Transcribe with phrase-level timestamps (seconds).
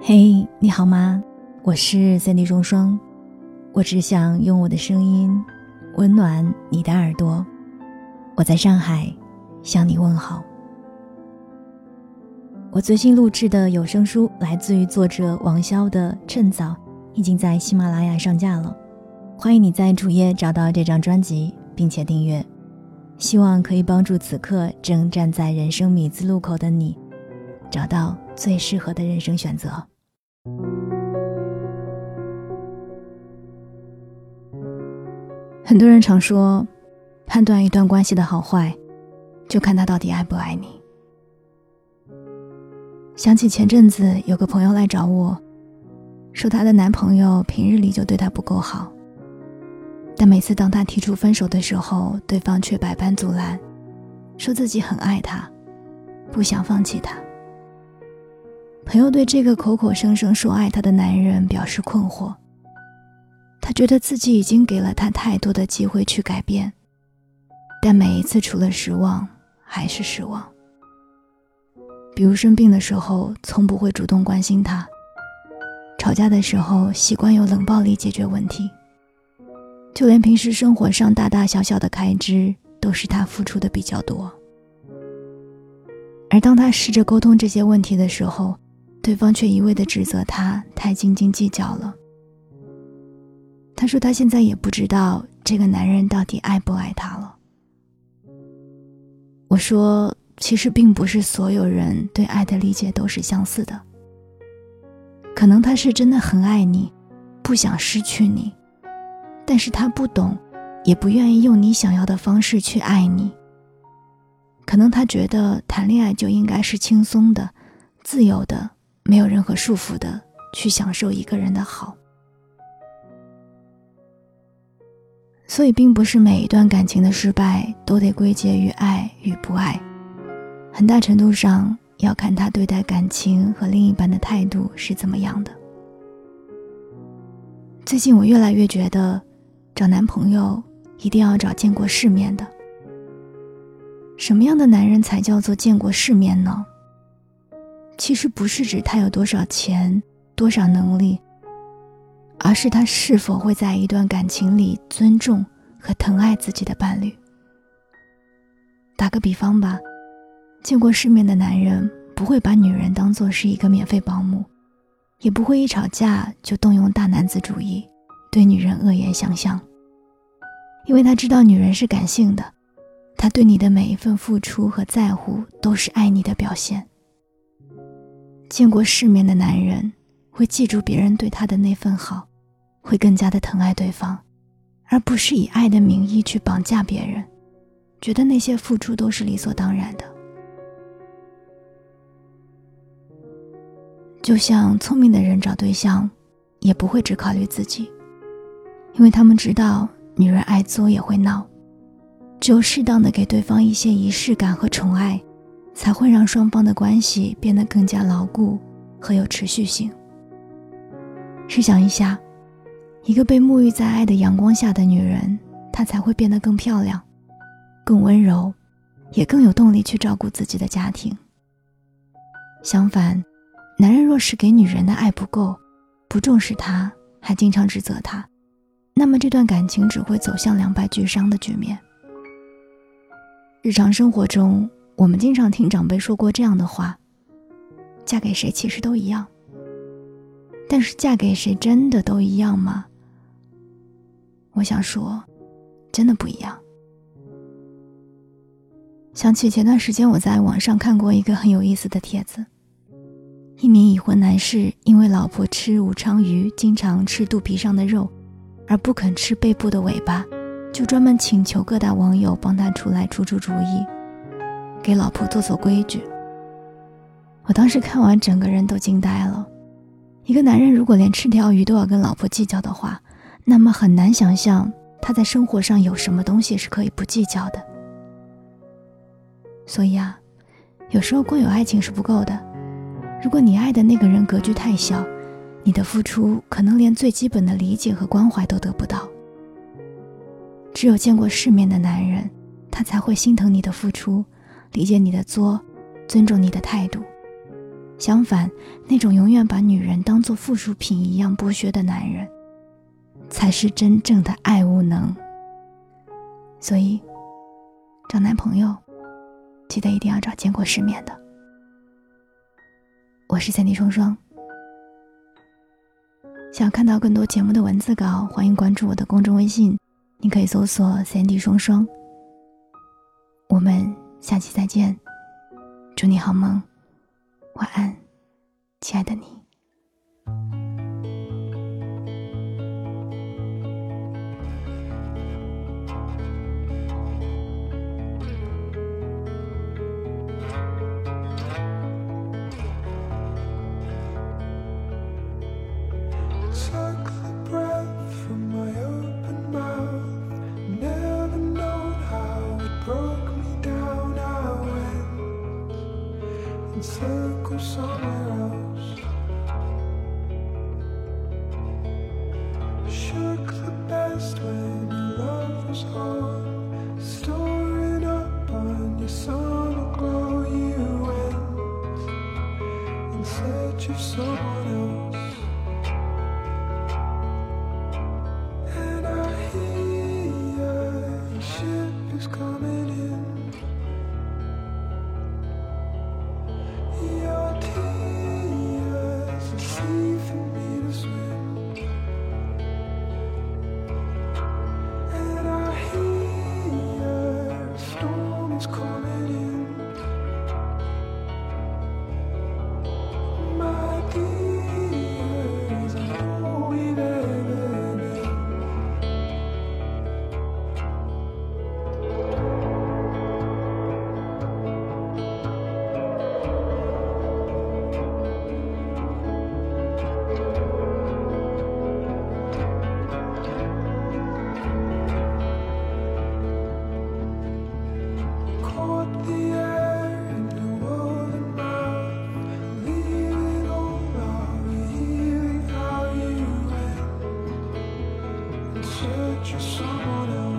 [0.00, 1.22] 嘿，你好吗？
[1.62, 2.98] 我是三 D 双双，
[3.72, 5.42] 我只想用我的声音
[5.96, 7.44] 温暖你的耳朵。
[8.36, 9.10] 我在上海
[9.62, 10.42] 向你问好。
[12.70, 16.66] 我最新录制的有声书来自于作者王潇的《趁早》，
[17.14, 18.76] 已经在喜马拉雅上架了。
[19.38, 22.44] 欢迎你在主页找到这张专辑，并且订阅。
[23.16, 26.94] 希望可以帮助此刻正站在人生米字路口的你，
[27.70, 29.70] 找到最适合的人生选择。
[35.64, 36.66] 很多人常说，
[37.26, 38.72] 判断一段关系的好坏，
[39.48, 40.80] 就看他到底爱不爱你。
[43.16, 45.36] 想起前阵子有个朋友来找我，
[46.32, 48.92] 说她的男朋友平日里就对她不够好，
[50.16, 53.58] 但每次当她提出分手的时候，对方却百般阻拦，
[54.36, 55.50] 说自己很爱她，
[56.30, 57.16] 不想放弃她。
[58.86, 62.32] 朋友对这个口口声声说爱她的男人表示困惑。
[63.60, 66.72] 他觉得自己已经给了他太多的机会去改变，
[67.82, 69.26] 但每一次除了失望
[69.64, 70.46] 还是失望。
[72.14, 74.86] 比如生病的时候，从不会主动关心他；
[75.98, 78.70] 吵架的时候，习惯用冷暴力解决问题；
[79.92, 84.32] 就连平时生活上大大小小的开支，都是他付出的比较多。
[86.30, 88.56] 而当他试着沟通这些问题的时候，
[89.06, 91.94] 对方却一味地指责他太斤斤计较了。
[93.76, 97.36] 他说：“他现在也不知道这个男人到底爱不爱他了。”
[99.46, 103.80] 我说：“其实并不是所有人对爱的理解都是相似的。
[105.36, 106.92] 可能他是真的很爱你，
[107.44, 108.52] 不想失去你，
[109.46, 110.36] 但是他不懂，
[110.82, 113.30] 也不愿意用你想要的方式去爱你。
[114.64, 117.48] 可能他觉得谈恋爱就应该是轻松的、
[118.02, 118.68] 自由的，
[119.06, 120.20] 没有任何束缚的
[120.52, 121.96] 去享受一个人的好。”
[125.48, 129.80] 所以，并不是每一段感情的失败都得归结于爱与不爱，
[130.72, 135.52] 很大程度上要看他对待感情和另一半的态度是怎么样的。
[137.84, 139.22] 最近，我越来越觉得，
[139.72, 140.60] 找男朋友
[140.98, 142.44] 一定要找见过世面的。
[144.18, 146.66] 什么样的男人才叫做见过世面呢？
[147.98, 150.02] 其实不是指他有多少钱、
[150.34, 151.18] 多少能力。
[152.38, 155.44] 而是他是否会在一段感情里尊重
[155.80, 157.12] 和疼爱自己的伴侣。
[158.94, 159.78] 打个比方吧，
[160.62, 164.44] 见过世面的男人不会把女人当做是一个免费保姆，
[165.20, 167.88] 也不会一吵架就动用大男子主义，
[168.30, 169.58] 对女人恶言相向。
[170.84, 172.44] 因为他知道女人是感性的，
[173.16, 176.86] 他对你的每一份付出和在乎都是爱你的表现。
[178.48, 179.92] 见过世面的男人。
[180.30, 182.28] 会记住别人对他的那份好，
[182.82, 184.18] 会更加的疼爱对方，
[184.84, 187.24] 而不是以爱的名义去绑架别人，
[188.02, 190.04] 觉得那些付出都是理所当然的。
[194.22, 196.10] 就像聪明的人找对象，
[196.60, 197.90] 也不会只考虑自己，
[198.92, 201.48] 因为他们知道女人爱作也会闹，
[202.40, 205.18] 只有适当的给对方一些仪式感和宠爱，
[205.76, 208.58] 才会让双方的关系变得更加牢固
[208.98, 209.92] 和有持续性。
[211.46, 212.18] 试想一下，
[213.04, 215.38] 一个被沐浴在爱的阳光下的女人，
[215.70, 217.00] 她才会变得更漂亮、
[217.84, 218.52] 更温柔，
[219.12, 221.14] 也更有动力去照顾自己的家庭。
[222.62, 223.22] 相反，
[223.78, 225.54] 男人若是给女人的爱不够，
[226.08, 228.26] 不重视她，还经常指责她，
[228.94, 231.78] 那么这段感情只会走向两败俱伤的局面。
[233.62, 236.98] 日常生活中，我们经常听长辈说过这样的话
[238.06, 239.26] ：“嫁给谁其实都一样。”
[240.68, 242.86] 但是嫁给谁真的都一样吗？
[244.52, 245.22] 我想说，
[245.92, 246.58] 真的不一样。
[249.12, 252.44] 想起前段时间我在网上看过一个很有意思的帖子，
[253.58, 258.10] 一名已婚男士因为老婆吃武昌鱼，经常吃肚皮上的肉，
[258.66, 260.24] 而不肯吃背部的尾巴，
[260.72, 263.86] 就专门请求各大网友帮他出来出出主意，
[264.86, 266.00] 给老婆做做规矩。
[267.42, 269.44] 我当时看完，整个人都惊呆了。
[270.22, 273.02] 一个男人如果连吃条鱼都要跟老婆计较的话，
[273.44, 274.72] 那么很难想象
[275.02, 277.60] 他在生活上有什么东西是可以不计较的。
[279.66, 280.16] 所以啊，
[280.90, 282.40] 有时候光有爱情是不够的。
[283.24, 285.04] 如果你爱的那个人格局太小，
[285.64, 289.00] 你的付出可能连最基本的理解和关怀都得不到。
[290.72, 292.30] 只有见过世面的男人，
[292.70, 294.24] 他才会心疼你的付出，
[294.72, 295.60] 理解你的作，
[296.08, 297.00] 尊重你的态度。
[297.98, 298.50] 相反，
[298.86, 302.28] 那种永远把女人当做附属品一样剥削的男人，
[303.30, 305.14] 才是真正的爱无能。
[306.60, 307.00] 所以，
[308.08, 308.74] 找男朋友，
[309.68, 311.18] 记得一定要找见过世面的。
[313.28, 314.16] 我是三 D 双双。
[316.52, 319.78] 想看到更多节目的文字稿，欢迎关注我的公众微信，
[320.18, 321.86] 你可以搜索“三 D 双双”。
[323.48, 323.94] 我们
[324.26, 324.98] 下期再见，
[325.94, 326.60] 祝你好梦。
[327.54, 327.96] 晚安，
[328.80, 329.24] 亲爱的你。
[439.14, 440.55] picture someone else.